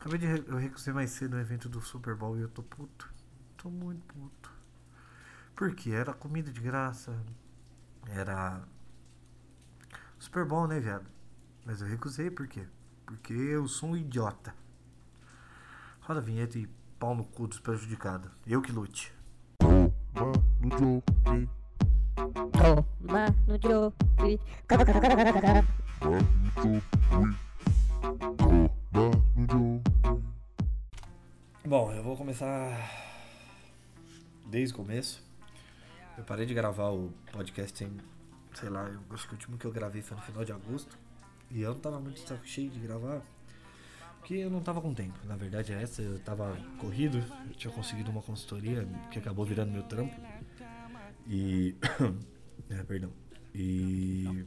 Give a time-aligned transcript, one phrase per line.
[0.00, 0.26] Acabei de.
[0.26, 3.12] Re eu recusei mais cedo no evento do Super Bowl e eu tô puto.
[3.56, 4.52] Tô muito puto.
[5.56, 7.18] Porque era comida de graça.
[8.06, 8.62] Era.
[10.18, 11.06] Super Bowl, né, viado?
[11.66, 12.66] Mas eu recusei por quê?
[13.04, 14.54] Porque eu sou um idiota.
[16.00, 16.66] Roda a vinheta e
[16.98, 18.30] pau no cu dos prejudicados.
[18.46, 19.12] Eu que lute.
[19.58, 20.32] Toma
[23.46, 23.94] no jogo.
[31.64, 32.90] Bom, eu vou começar
[34.46, 35.22] desde o começo.
[36.16, 37.96] Eu parei de gravar o podcast em,
[38.54, 40.98] sei lá, eu acho que o último que eu gravei foi no final de agosto.
[41.50, 43.22] E eu não tava muito cheio de gravar.
[44.18, 45.18] Porque eu não tava com tempo.
[45.26, 49.82] Na verdade essa, eu tava corrido, eu tinha conseguido uma consultoria que acabou virando meu
[49.82, 50.14] trampo.
[51.26, 51.76] E.
[52.70, 53.12] é, perdão.
[53.54, 54.46] E.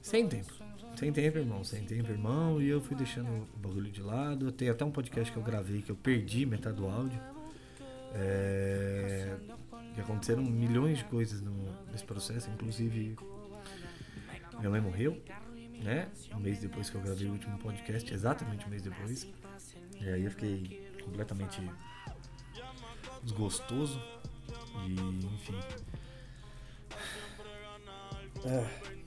[0.00, 0.63] Sem tempo.
[0.96, 1.64] Sem tempo, irmão.
[1.64, 2.60] Sem tempo, irmão.
[2.60, 4.50] E eu fui deixando o bagulho de lado.
[4.52, 7.20] Tem até um podcast que eu gravei que eu perdi metade do áudio.
[8.14, 9.36] É...
[9.96, 11.52] E aconteceram milhões de coisas no,
[11.90, 12.50] nesse processo.
[12.50, 13.16] Inclusive,
[14.58, 15.20] minha mãe morreu,
[15.82, 16.08] né?
[16.34, 18.12] Um mês depois que eu gravei o último podcast.
[18.12, 19.26] Exatamente um mês depois.
[20.00, 21.60] E aí eu fiquei completamente
[23.22, 24.00] desgostoso.
[24.86, 24.92] E,
[25.26, 25.58] enfim.
[28.46, 29.03] É.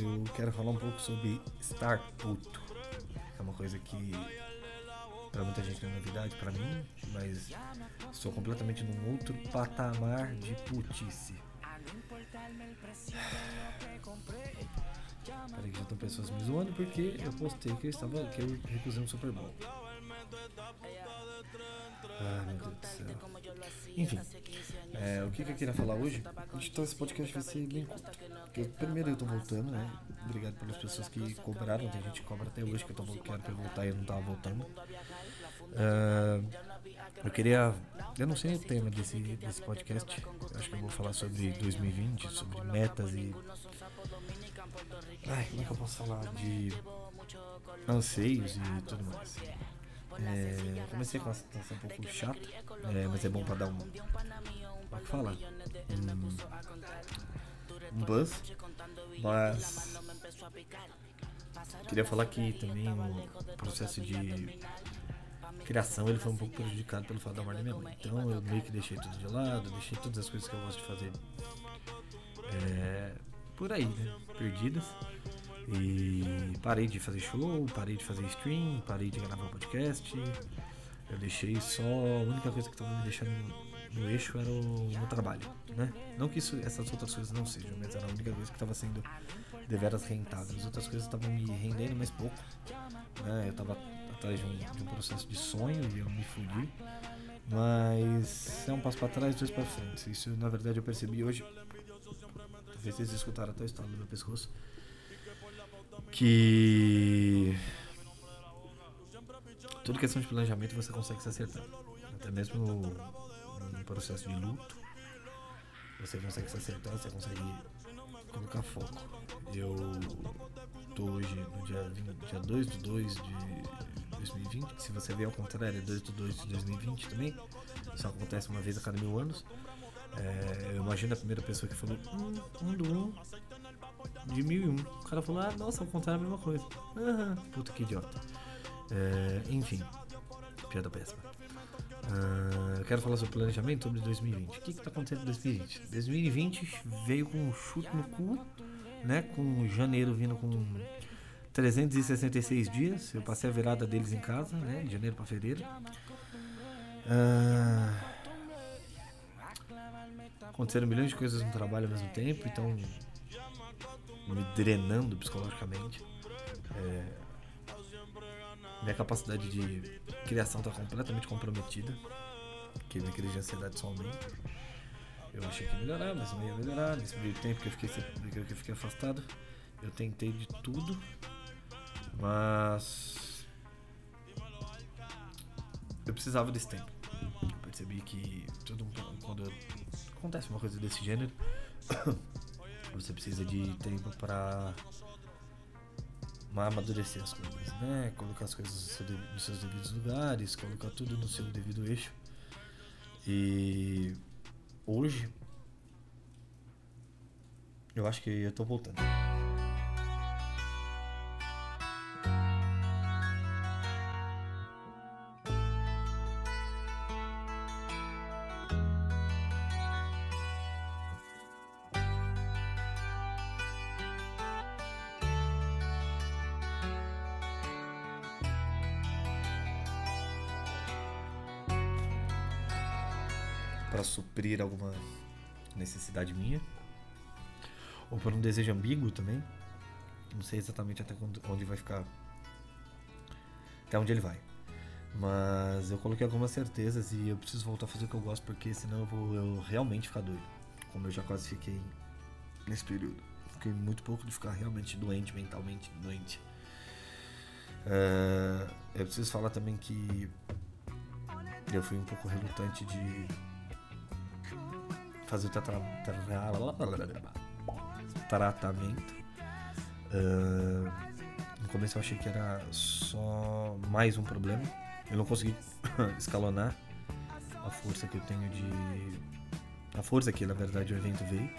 [0.00, 2.60] Eu quero falar um pouco sobre estar puto.
[3.38, 4.12] É uma coisa que
[5.30, 7.50] para muita gente não é novidade para mim, mas
[8.12, 11.34] estou completamente num outro patamar de putice.
[15.50, 18.58] Peraí que já estão pessoas me zoando porque eu postei que eu estava que eu
[18.66, 19.54] recusei um Super Bowl.
[22.20, 23.06] Ai meu Deus do céu.
[23.96, 24.20] Enfim,
[24.94, 26.22] é, o que, que eu queria falar hoje?
[26.64, 28.10] Então esse podcast vai ser bem curto.
[28.52, 29.90] Porque, primeiro eu tô voltando, né?
[30.26, 33.42] Obrigado pelas pessoas que cobraram, tem gente que cobra até hoje que eu tô querendo
[33.42, 34.62] pra eu voltar e eu não tava voltando.
[35.72, 36.44] Uh,
[37.24, 37.74] eu queria.
[38.18, 40.22] Eu não sei o tema desse, desse podcast.
[40.22, 43.34] Eu acho que eu vou falar sobre 2020, sobre metas e.
[45.28, 46.20] Ai, como é que eu posso falar?
[46.34, 46.74] De
[47.88, 49.38] anseios e tudo mais.
[50.18, 52.38] É, comecei com uma situação um pouco chata,
[52.94, 53.78] é, mas é bom pra dar um.
[53.78, 53.96] Como
[54.92, 55.38] é que fala?
[57.94, 58.42] Um buzz.
[59.22, 59.98] Mas.
[61.88, 64.58] Queria falar que também o processo de
[65.64, 67.96] criação ele foi um pouco prejudicado pelo fato da morte da minha mãe.
[68.00, 70.78] Então eu meio que deixei tudo de lado, deixei todas as coisas que eu gosto
[70.78, 71.12] de fazer
[72.52, 73.12] é,
[73.56, 74.16] por aí, né?
[74.36, 74.84] Perdidas.
[75.68, 80.12] E parei de fazer show, parei de fazer stream, parei de gravar podcast.
[81.08, 81.82] Eu deixei só.
[81.82, 85.42] A única coisa que estava me deixando no eixo era o meu trabalho,
[85.76, 85.92] né?
[86.18, 88.74] Não que isso, essas outras coisas não sejam, mas era a única coisa que estava
[88.74, 89.02] sendo
[89.68, 90.56] deveras rentável.
[90.56, 92.36] As outras coisas estavam me rendendo mais pouco,
[93.24, 93.46] né?
[93.46, 93.76] Eu estava
[94.12, 96.68] atrás de um, de um, processo de sonho e eu me fudi.
[97.48, 100.10] Mas é um passo para trás, dois para frente.
[100.10, 101.44] Isso na verdade eu percebi hoje.
[102.72, 104.50] Talvez vocês escutaram até o estado do meu pescoço
[106.12, 107.56] que
[109.84, 111.62] tudo questão de planejamento você consegue se acertar.
[112.14, 112.94] Até mesmo
[113.92, 114.76] processo de luto,
[116.00, 117.54] você consegue se acertar, você consegue
[118.32, 118.98] colocar foco.
[119.54, 119.76] Eu
[120.96, 123.22] tô hoje no dia, 20, dia 2 de 2 de
[124.16, 124.82] 2020.
[124.82, 127.36] Se você ver ao contrário, é 2 de 2 de 2020 também.
[127.94, 129.44] Isso acontece uma vez a cada mil anos.
[130.16, 133.12] É, eu imagino a primeira pessoa que falou 1 um, um do 1 um,
[134.34, 134.74] de 1001.
[134.74, 136.66] O cara falou, ah, nossa, ao contrário é a mesma coisa.
[136.96, 138.20] Aham, puta que idiota.
[138.90, 139.82] É, enfim,
[140.70, 141.20] piada péssima.
[142.04, 144.58] Uh, eu quero falar sobre planejamento sobre 2020.
[144.58, 145.82] O que está acontecendo em 2020?
[145.86, 148.44] 2020 veio com um chute no cu,
[149.04, 149.22] né?
[149.22, 150.50] Com janeiro vindo com
[151.52, 153.14] 366 dias.
[153.14, 154.82] Eu passei a virada deles em casa, né?
[154.82, 155.62] De janeiro para fevereiro.
[157.06, 157.94] Uh,
[160.48, 162.74] aconteceram milhões de coisas no trabalho ao mesmo tempo, então
[164.28, 166.02] me drenando psicologicamente.
[166.74, 167.04] É,
[168.82, 171.96] minha capacidade de criação está completamente comprometida,
[172.72, 174.26] porque minha crise de ansiedade só aumenta.
[175.32, 176.96] Eu achei que ia melhorar, mas não ia melhorar.
[176.96, 179.22] Nesse meio tempo que eu fiquei, que eu fiquei afastado,
[179.82, 181.00] eu tentei de tudo,
[182.20, 183.46] mas
[186.06, 186.90] eu precisava desse tempo.
[187.42, 188.86] Eu percebi que todo
[189.22, 189.50] quando
[190.16, 191.32] acontece uma coisa desse gênero
[192.94, 194.74] Você precisa de tempo para
[196.54, 198.12] amadurecer as coisas, né?
[198.16, 199.00] Colocar as coisas
[199.32, 202.12] nos seus devidos lugares, colocar tudo no seu devido eixo.
[203.26, 204.16] E
[204.84, 205.28] hoje
[207.94, 208.96] eu acho que eu tô voltando.
[233.92, 234.90] Para suprir alguma
[235.76, 236.58] necessidade minha,
[238.10, 239.44] ou por um desejo ambíguo também.
[240.34, 241.14] Não sei exatamente até
[241.50, 242.02] onde vai ficar,
[243.86, 244.40] até onde ele vai.
[245.14, 248.42] Mas eu coloquei algumas certezas e eu preciso voltar a fazer o que eu gosto,
[248.44, 250.42] porque senão eu vou eu realmente ficar doido.
[250.90, 251.78] Como eu já quase fiquei
[252.66, 253.22] nesse período.
[253.50, 256.40] Fiquei muito pouco de ficar realmente doente, mentalmente doente.
[257.84, 260.30] Uh, eu preciso falar também que
[261.74, 263.51] eu fui um pouco relutante de
[265.32, 265.50] fazer o
[268.28, 269.14] tratamento.
[270.12, 270.92] Uh,
[271.62, 274.62] no começo eu achei que era só mais um problema.
[275.10, 275.56] Eu não consegui
[276.18, 276.76] escalonar
[277.64, 278.70] a força que eu tenho de.
[279.98, 281.50] A força que na verdade o evento veio.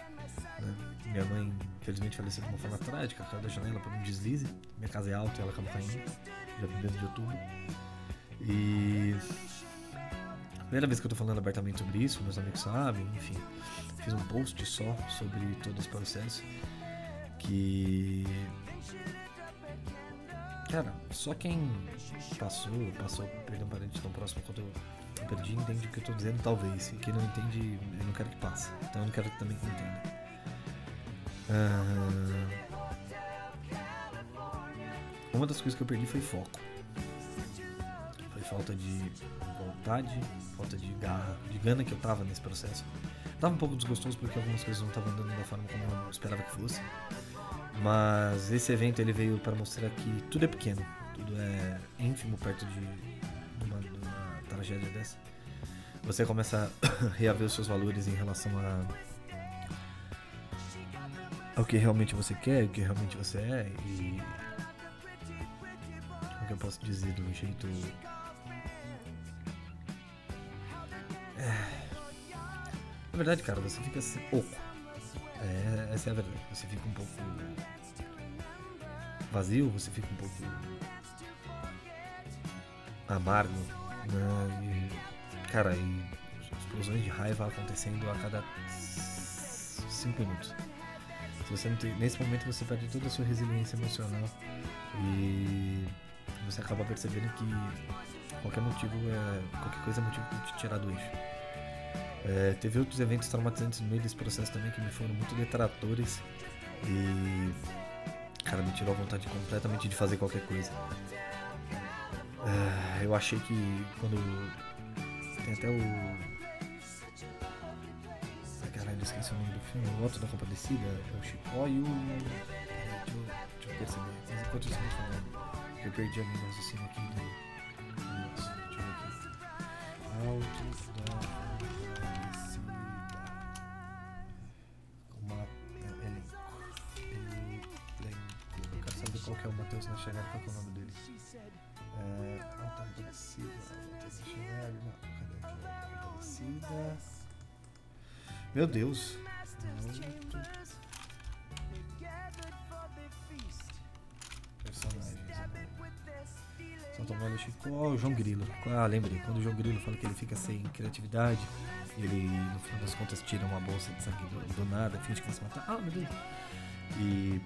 [0.59, 0.75] Né?
[1.05, 4.45] Minha mãe, infelizmente, faleceu de uma forma trágica, caiu da janela por um deslize.
[4.77, 6.11] Minha casa é alta e ela acabou caindo,
[6.61, 7.37] já primeiro de outubro.
[8.39, 9.15] E.
[10.73, 13.35] Primeira vez que eu tô falando abertamente sobre isso, meus amigos sabem, enfim.
[14.03, 16.43] Fiz um post só sobre todo esse processo.
[17.37, 18.25] Que.
[20.71, 21.69] Cara, só quem
[22.39, 26.13] passou, passou, perdeu um parente tão próximo quanto eu perdi, entende o que eu tô
[26.13, 26.87] dizendo, talvez.
[26.91, 28.71] E quem não entende, eu não quero que passe.
[28.81, 30.01] Então eu não quero também que entenda.
[35.35, 36.59] Uma das coisas que eu perdi foi foco.
[38.31, 39.11] Foi falta de
[39.73, 40.19] vontade,
[40.55, 42.83] falta de garra, de gana que eu tava nesse processo.
[43.39, 46.41] Tava um pouco desgostoso porque algumas coisas não estavam andando da forma como eu esperava
[46.43, 46.81] que fosse.
[47.81, 52.65] Mas esse evento ele veio para mostrar que tudo é pequeno, tudo é ínfimo perto
[52.65, 52.79] de,
[53.65, 55.17] uma, de uma tragédia dessa.
[56.03, 59.13] Você começa a reaver os seus valores em relação a
[61.55, 64.19] ao que realmente você quer, o que realmente você é e
[66.43, 67.67] como que eu posso dizer do jeito
[73.23, 74.49] verdade cara você fica assim, pouco
[75.41, 77.11] é, essa é a verdade você fica um pouco
[79.31, 80.35] vazio você fica um pouco
[83.07, 83.53] amargo
[84.11, 84.91] né?
[85.41, 86.03] e, cara e
[86.59, 90.53] explosões de raiva acontecendo a cada cinco minutos
[91.49, 94.27] você não tem, nesse momento você perde toda a sua resiliência emocional
[94.99, 95.87] e
[96.45, 97.45] você acaba percebendo que
[98.41, 101.42] qualquer motivo é qualquer coisa é motivo para te tirar do eixo.
[102.25, 106.21] É, teve outros eventos traumatizantes no meio desse processo também que me foram muito detratores
[106.87, 107.51] e
[108.43, 110.71] cara me tirou a vontade completamente de fazer qualquer coisa.
[112.45, 114.17] É, eu achei que quando
[115.43, 116.33] tem até o
[119.03, 121.83] eu esqueci o nome do filme, o Otto da Compadecida, é o Chicó e o.
[123.03, 125.27] Deixa eu, perceber, mas enquanto isso eu falando,
[125.83, 127.21] eu perdi a minha raciocínio aqui do.
[128.01, 129.09] Nossa, deixa eu ver aqui.
[130.25, 130.63] Alto
[131.01, 131.12] da
[139.63, 140.93] Matheus na chegada, qual é o nome dele.
[141.97, 143.47] É, da Compadecida.
[143.47, 145.45] Matheus na chegada, não, cadê aqui?
[145.45, 146.67] Alto da Compadecida.
[148.53, 149.17] Meu Deus.
[154.63, 155.23] Personagens.
[156.97, 157.69] São Tomás Chico.
[157.69, 158.45] Oh, o João Grilo.
[158.67, 159.17] Ah, lembrei.
[159.19, 161.39] Quando o João Grilo fala que ele fica sem criatividade,
[161.97, 165.27] ele no final das contas tira uma bolsa de sangue do, do nada, finge que
[165.27, 165.63] vai se matar.
[165.69, 166.09] Ah, meu Deus.
[166.99, 167.41] E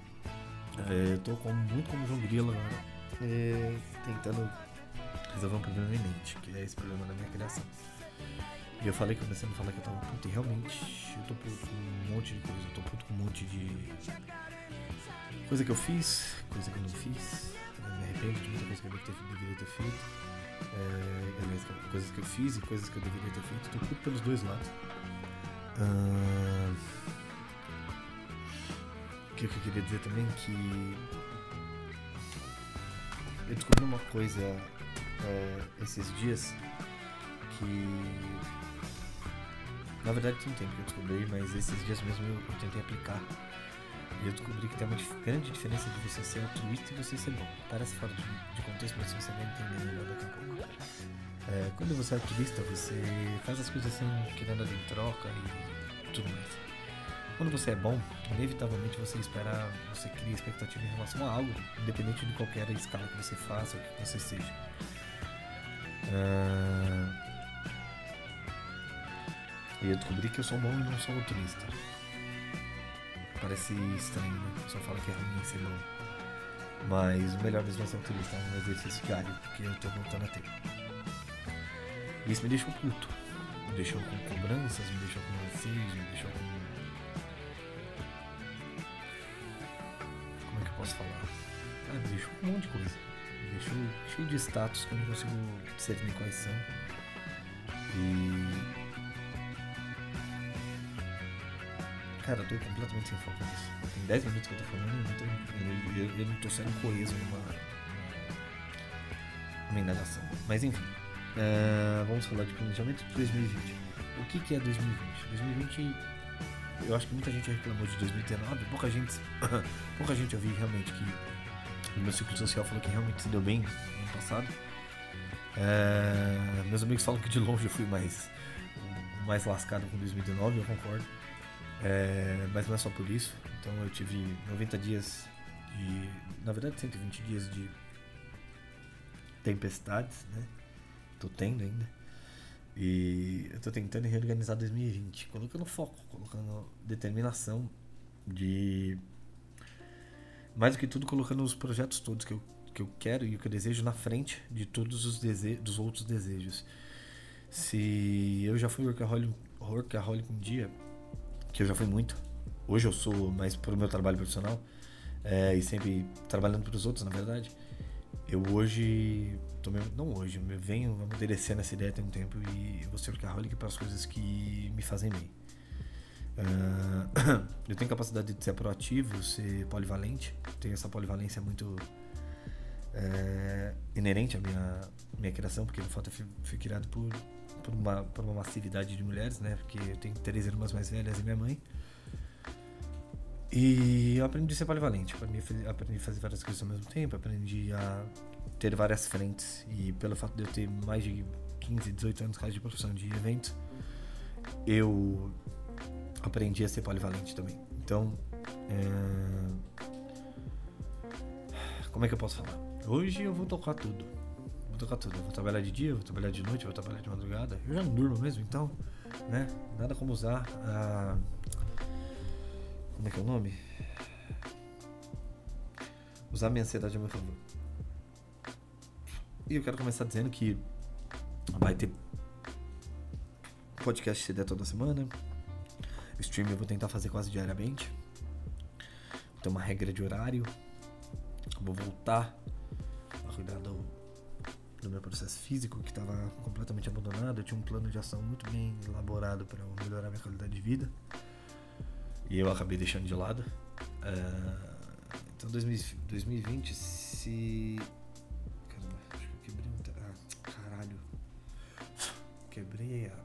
[0.89, 2.83] é, eu tô com, muito como João Grilo agora,
[3.21, 4.49] é, tentando
[5.33, 7.63] resolver um problema iminente, que é esse problema da minha criação.
[8.81, 11.57] E eu falei, comecei a falar que eu tava puto, e realmente eu tô puto
[11.57, 13.91] com um monte de coisa, eu tô puto com um monte de
[15.47, 17.53] coisa que eu fiz, coisa que eu não fiz,
[17.83, 20.05] eu me arrependo de muita coisa que eu deveria ter feito,
[20.73, 24.21] é, coisas que eu fiz e coisas que eu deveria ter feito, tô puto pelos
[24.21, 24.69] dois lados.
[29.37, 30.95] Que eu queria dizer também que
[33.47, 36.53] eu descobri uma coisa é, esses dias
[37.57, 37.85] que
[40.03, 42.81] na verdade tem um tempo que eu descobri, mas esses dias mesmo eu, eu tentei
[42.81, 43.21] aplicar.
[44.23, 47.31] E eu descobri que tem uma grande diferença de você ser altruísta e você ser
[47.31, 47.47] bom.
[47.69, 48.23] Parece fora de,
[48.55, 50.63] de contexto, mas você vai entender melhor daqui a pouco.
[51.49, 53.03] É, quando você é altruísta, você
[53.45, 56.67] faz as coisas sem querer nada em troca e tudo mais.
[57.37, 57.99] Quando você é bom,
[58.31, 63.17] inevitavelmente você espera, você cria expectativa em relação a algo, independente de qualquer escala que
[63.17, 64.53] você faça ou que você seja.
[66.07, 67.13] Uh,
[69.83, 71.67] e eu descobri que eu sou bom e não sou otimista.
[73.39, 74.51] Parece estranho, né?
[74.57, 75.77] O pessoal fala que é ruim ser bom.
[76.89, 80.25] Mas o melhor mesmo é ser otimista, é um exercício diário, porque eu tô voltando
[80.25, 80.41] a ter.
[82.25, 83.07] E isso me deixou puto.
[83.69, 86.56] me deixou com cobranças, me deixou com anseios, me deixou com.
[90.87, 91.27] Posso falar?
[91.93, 92.95] Me deixou um monte de coisa.
[93.43, 93.77] Me deixou
[94.15, 95.31] cheio de status que eu não consigo
[95.75, 96.53] discernir quais são.
[97.95, 98.47] E.
[102.23, 103.71] Cara, eu tô completamente sem foco nisso.
[103.93, 106.81] Tem 10 minutos que eu tô falando e não eu, eu, eu não tô sendo
[106.81, 107.39] coeso numa,
[109.69, 110.23] numa indagação.
[110.47, 110.83] Mas enfim.
[111.37, 113.75] Uh, vamos falar de planejamento de 2020.
[114.19, 115.27] O que, que é 2020?
[115.29, 115.95] 2020,
[116.85, 119.13] eu acho que muita gente reclamou de 2019, pouca gente,
[119.97, 121.03] pouca gente eu vi realmente que
[121.97, 124.47] o meu ciclo social falou que realmente se deu bem no ano passado.
[125.57, 128.29] Uh, meus amigos falam que de longe eu fui mais,
[129.25, 131.03] mais lascado com 2019, eu concordo.
[131.03, 133.33] Uh, mas não é só por isso.
[133.59, 134.17] Então eu tive
[134.49, 135.27] 90 dias
[135.75, 136.09] de.
[136.45, 137.69] Na verdade, 120 dias de
[139.43, 140.43] tempestades, né?
[141.19, 141.96] tô tendo ainda.
[142.79, 147.67] E eu tô tentando reorganizar 2020, colocando foco, colocando determinação
[148.27, 148.95] de.
[150.55, 152.43] Mais do que tudo, colocando os projetos todos que eu,
[152.75, 155.79] que eu quero e o que eu desejo na frente de todos os dese dos
[155.79, 156.63] outros desejos.
[157.49, 160.69] Se eu já fui workaholic, workaholic um dia,
[161.51, 162.15] que eu já fui muito,
[162.67, 164.61] hoje eu sou mais pro meu trabalho profissional
[165.23, 167.49] é, e sempre trabalhando para os outros, na verdade.
[168.27, 169.35] Eu hoje
[169.71, 173.17] tô não hoje, eu venho amadurecendo essa ideia tem um tempo e eu vou ser
[173.17, 175.29] para as coisas que me fazem bem.
[176.37, 181.75] Uh, eu tenho capacidade de ser proativo, ser polivalente, tenho essa polivalência muito
[182.93, 184.81] é, inerente à minha,
[185.17, 187.09] minha criação, porque no fato eu fui, fui criado por,
[187.63, 189.55] por, uma, por uma massividade de mulheres, né?
[189.55, 191.59] Porque eu tenho três irmãs mais velhas e minha mãe.
[193.51, 197.71] E eu aprendi a ser polivalente, aprendi a fazer várias coisas ao mesmo tempo, aprendi
[197.71, 198.05] a
[198.59, 199.65] ter várias frentes.
[199.69, 201.25] E pelo fato de eu ter mais de
[201.59, 203.55] 15, 18 anos de profissão de evento,
[204.65, 205.31] eu
[206.21, 207.59] aprendi a ser polivalente também.
[207.83, 208.17] Então,
[208.69, 208.83] é...
[211.91, 212.57] como é que eu posso falar?
[212.87, 214.05] Hoje eu vou tocar tudo.
[214.69, 215.17] Vou tocar tudo.
[215.21, 217.59] Vou trabalhar de dia, vou trabalhar de noite, vou trabalhar de madrugada.
[217.67, 218.71] Eu já não durmo mesmo, então,
[219.29, 219.47] né?
[219.77, 221.17] Nada como usar a.
[222.95, 223.53] Como é que é o nome?
[226.31, 227.33] Usar minha ansiedade a meu favor.
[229.49, 230.57] E eu quero começar dizendo que
[231.57, 231.89] vai ter
[233.81, 235.07] podcast se der toda semana.
[236.19, 237.89] Stream eu vou tentar fazer quase diariamente.
[239.41, 240.43] Tem uma regra de horário.
[241.61, 242.37] vou voltar
[243.25, 243.85] a cuidar do,
[244.81, 246.13] do meu processo físico que estava
[246.43, 247.39] completamente abandonado.
[247.39, 250.89] Eu tinha um plano de ação muito bem elaborado para melhorar minha qualidade de vida.
[252.29, 253.45] E eu acabei deixando de lado.
[254.01, 254.77] Uh,
[255.37, 257.79] então 2020 se
[262.57, 263.15] quebrei a.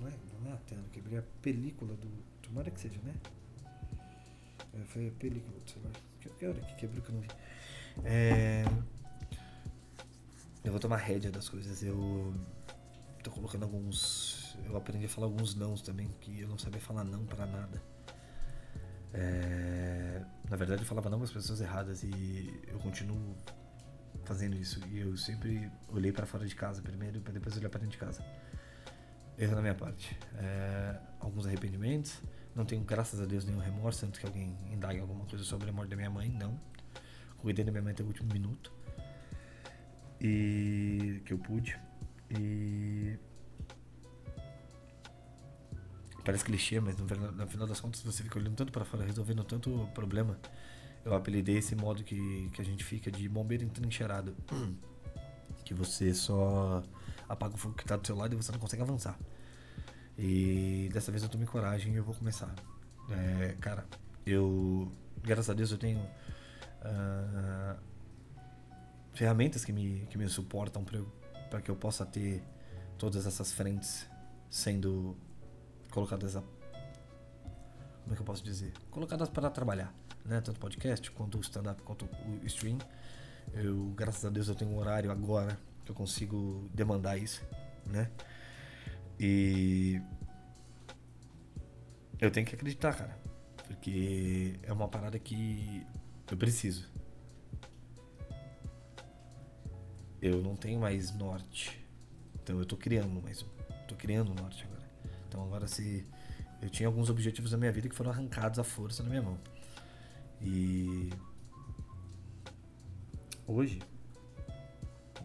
[0.00, 2.08] Não é, não é a tela, quebrei a película do.
[2.40, 3.14] Tomara que seja, né?
[4.72, 5.90] É, foi a película, sei lá.
[6.38, 7.28] Que hora que quebrou que eu não vi?
[8.04, 8.64] É,
[10.64, 11.82] eu vou tomar rédea das coisas.
[11.82, 12.34] Eu
[13.22, 14.56] tô colocando alguns.
[14.64, 17.82] Eu aprendi a falar alguns nãos também, que eu não sabia falar não para nada.
[19.12, 23.36] É, na verdade, eu falava não para as pessoas erradas e eu continuo
[24.30, 24.80] fazendo isso.
[24.92, 27.98] E eu sempre olhei para fora de casa primeiro, para depois olhar para dentro de
[27.98, 28.24] casa.
[29.36, 30.16] Erro da minha parte.
[30.36, 32.22] É, alguns arrependimentos.
[32.54, 35.72] Não tenho, graças a Deus, nenhum remorso, tanto que alguém indague alguma coisa sobre a
[35.72, 36.60] morte da minha mãe, não.
[37.38, 38.72] Cuidei da minha mãe até o último minuto.
[40.20, 41.22] E.
[41.24, 41.76] que eu pude.
[42.30, 43.18] E.
[46.24, 49.42] Parece clichê, mas no, no final das contas você fica olhando tanto para fora, resolvendo
[49.42, 50.38] tanto problema
[51.04, 54.36] eu apelidei esse modo que, que a gente fica de bombeiro entrincheirado.
[55.64, 56.82] Que você só
[57.28, 59.18] apaga o fogo que tá do seu lado e você não consegue avançar.
[60.18, 62.52] E dessa vez eu tomei coragem e eu vou começar.
[63.08, 63.86] É, cara,
[64.26, 64.90] eu.
[65.22, 66.00] Graças a Deus eu tenho.
[66.00, 67.78] Uh,
[69.12, 70.84] ferramentas que me, que me suportam
[71.50, 72.42] para que eu possa ter
[72.98, 74.06] todas essas frentes
[74.48, 75.16] sendo
[75.90, 76.42] colocadas a.
[78.02, 78.72] Como é que eu posso dizer?
[78.90, 80.40] Colocadas para trabalhar né?
[80.40, 82.78] Tanto podcast quanto o stand-up quanto o stream.
[83.52, 87.44] Eu, graças a Deus, eu tenho um horário agora que eu consigo demandar isso,
[87.86, 88.10] né?
[89.18, 90.00] E
[92.20, 93.18] eu tenho que acreditar, cara,
[93.66, 95.86] porque é uma parada que
[96.30, 96.88] eu preciso.
[100.22, 101.84] Eu não tenho mais norte,
[102.34, 103.44] então eu tô criando mais,
[103.88, 104.90] tô criando norte agora.
[105.26, 106.06] Então agora se
[106.60, 109.38] eu tinha alguns objetivos na minha vida que foram arrancados à força na minha mão.
[110.42, 111.10] E
[113.46, 113.80] hoje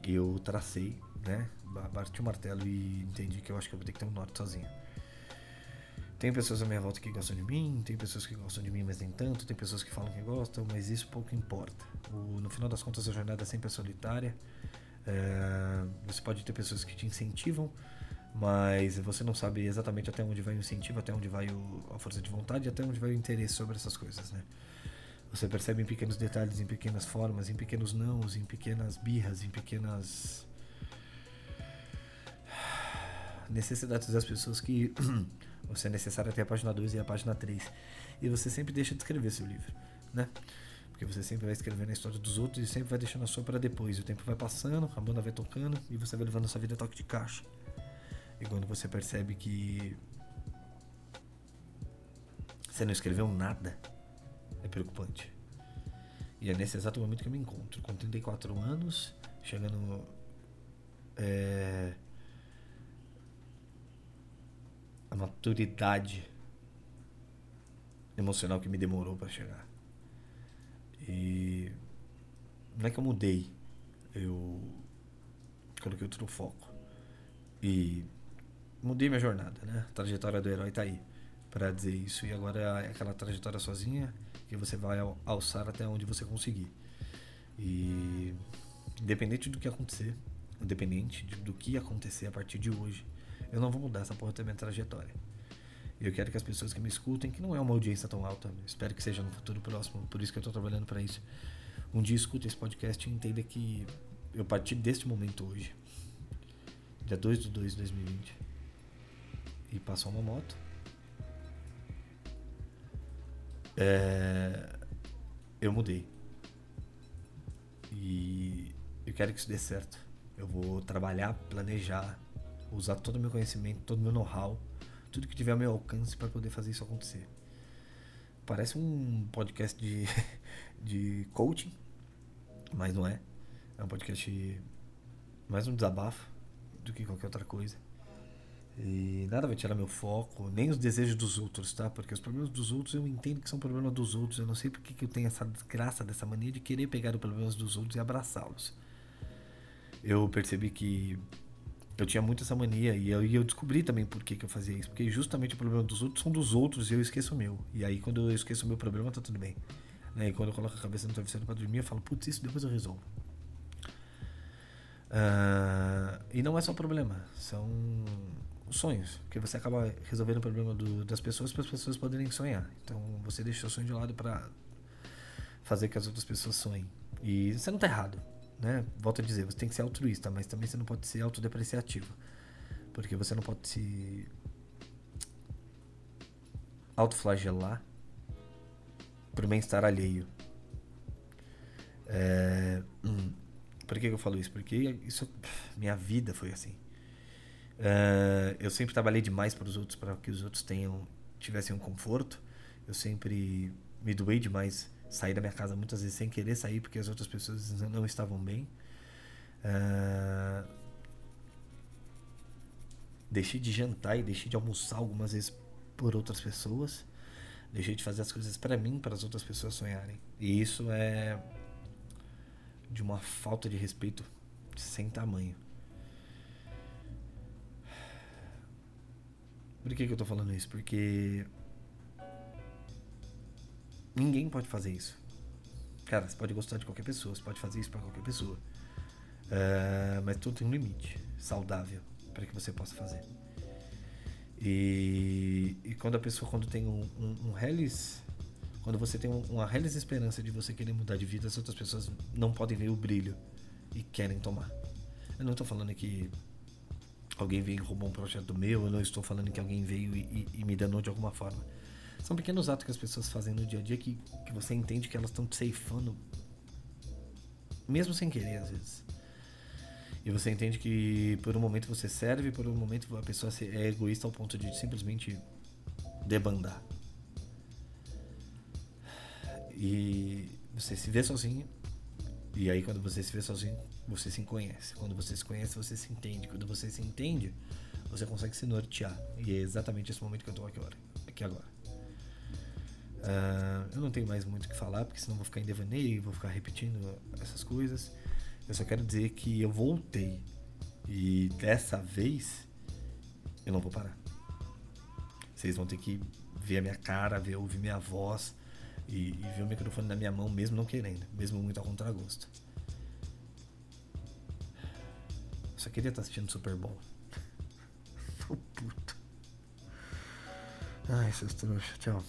[0.04, 1.50] eu tracei né?
[1.92, 4.12] Bati o martelo e entendi que eu acho que eu vou ter que ter um
[4.12, 4.68] norte sozinho.
[6.18, 8.84] Tem pessoas à minha volta que gostam de mim, tem pessoas que gostam de mim,
[8.84, 11.86] mas nem tanto, tem pessoas que falam que gostam, mas isso pouco importa.
[12.12, 14.36] O, no final das contas, a jornada é sempre é solitária.
[15.06, 17.70] É, você pode ter pessoas que te incentivam,
[18.34, 22.00] mas você não sabe exatamente até onde vai o incentivo, até onde vai o, a
[22.00, 24.42] força de vontade, até onde vai o interesse sobre essas coisas, né?
[25.32, 29.50] Você percebe em pequenos detalhes, em pequenas formas, em pequenos nãos, em pequenas birras, em
[29.50, 30.48] pequenas
[33.50, 34.94] necessidades das pessoas que
[35.68, 37.72] você é necessário até a página 2 e a página 3.
[38.22, 39.74] E você sempre deixa de escrever seu livro,
[40.14, 40.30] né?
[40.92, 43.44] Porque você sempre vai escrevendo a história dos outros e sempre vai deixando a sua
[43.44, 44.00] para depois.
[44.00, 46.74] O tempo vai passando, a banda vai tocando e você vai levando a sua vida
[46.74, 47.44] a toque de caixa.
[48.40, 49.98] E quando você percebe que
[52.72, 53.78] você não escreveu nada,
[54.66, 55.32] é preocupante.
[56.42, 60.04] E é nesse exato momento que eu me encontro, com 34 anos, chegando.
[61.18, 61.94] É,
[65.10, 66.30] a maturidade
[68.18, 69.66] emocional que me demorou para chegar.
[71.08, 71.72] E
[72.78, 73.50] não é que eu mudei,
[74.14, 74.62] eu
[75.82, 76.70] coloquei outro foco.
[77.62, 78.04] E
[78.84, 79.86] mudei minha jornada, né?
[79.90, 81.00] A trajetória do herói tá aí
[81.50, 82.26] para dizer isso.
[82.26, 84.14] E agora é aquela trajetória sozinha
[84.48, 86.72] que você vai alçar até onde você conseguir.
[87.58, 88.34] E
[89.02, 90.16] independente do que acontecer,
[90.62, 93.06] independente do que acontecer a partir de hoje,
[93.52, 95.14] eu não vou mudar essa porra da minha trajetória.
[96.00, 98.54] Eu quero que as pessoas que me escutem, que não é uma audiência tão alta,
[98.66, 101.22] espero que seja no futuro próximo, por isso que eu estou trabalhando para isso.
[101.94, 103.86] Um dia escute esse podcast e entenda que
[104.34, 105.74] eu parti deste momento hoje,
[107.06, 108.36] dia 2 de 2 de 2020,
[109.72, 110.65] e passou uma moto.
[113.78, 114.70] É,
[115.60, 116.08] eu mudei.
[117.92, 118.74] E
[119.06, 119.98] eu quero que isso dê certo.
[120.38, 122.20] Eu vou trabalhar, planejar,
[122.72, 124.60] usar todo o meu conhecimento, todo o meu know-how,
[125.12, 127.28] tudo que tiver ao meu alcance para poder fazer isso acontecer.
[128.46, 130.06] Parece um podcast de,
[130.82, 131.74] de coaching,
[132.74, 133.20] mas não é.
[133.78, 134.62] É um podcast
[135.48, 136.30] mais um desabafo
[136.84, 137.78] do que qualquer outra coisa.
[138.78, 141.90] E nada vai tirar meu foco, nem os desejos dos outros, tá?
[141.90, 144.40] Porque os problemas dos outros eu entendo que são problemas dos outros.
[144.40, 147.22] Eu não sei porque que eu tenho essa desgraça dessa mania de querer pegar os
[147.22, 148.74] problemas dos outros e abraçá-los.
[150.04, 151.18] Eu percebi que
[151.98, 154.50] eu tinha muito essa mania e eu, e eu descobri também por que, que eu
[154.50, 154.90] fazia isso.
[154.90, 157.58] Porque justamente o problema dos outros são dos outros e eu esqueço o meu.
[157.74, 159.56] E aí quando eu esqueço o meu problema, tá tudo bem.
[160.16, 160.30] Né?
[160.30, 162.64] E quando eu coloco a cabeça no travesseiro para dormir, eu falo, putz, isso depois
[162.64, 163.00] eu resolvo.
[165.10, 167.70] Uh, e não é só problema, são
[168.70, 169.18] sonhos.
[169.26, 172.70] Porque você acaba resolvendo o problema do, das pessoas para as pessoas poderem sonhar.
[172.84, 174.50] Então você deixa o sonho de lado para
[175.64, 176.86] fazer que as outras pessoas sonhem.
[177.24, 178.22] E você não tá errado
[178.60, 178.86] né?
[178.98, 182.14] Volto a dizer, você tem que ser altruísta, mas também você não pode ser autodepreciativo.
[182.94, 184.28] Porque você não pode se
[186.96, 187.82] autoflagelar
[189.34, 190.26] pro bem-estar alheio.
[192.08, 193.34] É, hum,
[193.86, 194.52] por que, eu falo isso?
[194.52, 194.76] Porque
[195.06, 195.30] isso,
[195.76, 196.76] minha vida foi assim.
[197.80, 201.08] É, eu sempre trabalhei demais para os outros, para que os outros tenham
[201.40, 202.42] tivessem um conforto.
[202.88, 207.00] Eu sempre me doei demais saí da minha casa muitas vezes sem querer sair porque
[207.00, 208.68] as outras pessoas não estavam bem.
[209.64, 210.68] Uh,
[213.32, 215.54] deixei de jantar e deixei de almoçar algumas vezes
[215.96, 217.06] por outras pessoas.
[217.72, 220.20] Deixei de fazer as coisas para mim, para as outras pessoas sonharem.
[220.40, 221.42] E isso é
[222.90, 224.24] de uma falta de respeito
[224.76, 225.56] sem tamanho.
[229.86, 230.68] Por que, que eu tô falando isso?
[230.68, 231.46] Porque
[234.16, 235.16] Ninguém pode fazer isso.
[236.06, 238.56] Cara, você pode gostar de qualquer pessoa, você pode fazer isso para qualquer pessoa.
[238.56, 242.00] Uh, mas tudo tem um limite saudável
[242.34, 243.22] para que você possa fazer.
[244.60, 247.54] E, e, quando a pessoa quando tem um, um, um
[248.82, 252.10] quando você tem uma reles esperança de você querer mudar de vida, as outras pessoas
[252.34, 253.36] não podem ver o brilho
[253.94, 254.72] e querem tomar.
[255.38, 256.32] Eu não estou falando que
[257.38, 260.20] alguém veio e roubou um projeto meu, eu não estou falando que alguém veio e,
[260.20, 261.64] e, e me danou de alguma forma.
[262.24, 265.08] São pequenos atos que as pessoas fazem no dia a dia que, que você entende
[265.08, 266.16] que elas estão te ceifando,
[267.88, 269.04] mesmo sem querer, às vezes.
[270.26, 273.90] E você entende que por um momento você serve, por um momento a pessoa é
[273.90, 275.38] egoísta ao ponto de simplesmente
[276.26, 276.82] debandar.
[279.72, 281.68] E você se vê sozinho.
[282.56, 284.96] E aí quando você se vê sozinho, você se conhece.
[284.96, 286.48] Quando você se conhece, você se entende.
[286.48, 287.54] Quando você se entende,
[288.10, 289.18] você consegue se nortear.
[289.38, 290.80] E é exatamente esse momento que eu estou aqui,
[291.28, 291.66] aqui agora.
[293.26, 296.22] Uh, eu não tenho mais muito o que falar, porque senão vou ficar em devaneio,
[296.22, 298.12] vou ficar repetindo essas coisas.
[298.68, 300.40] Eu só quero dizer que eu voltei.
[301.08, 302.68] E dessa vez,
[303.66, 304.16] eu não vou parar.
[305.56, 306.20] Vocês vão ter que
[306.56, 308.56] ver a minha cara, ver, ouvir minha voz
[309.08, 312.48] e, e ver o microfone na minha mão, mesmo não querendo, mesmo muito a contragosto.
[315.86, 316.98] só queria estar assistindo Super Bowl.
[318.48, 319.16] Sou puto.
[321.10, 321.98] Ai, seus trouxas.
[322.00, 322.24] Tchau.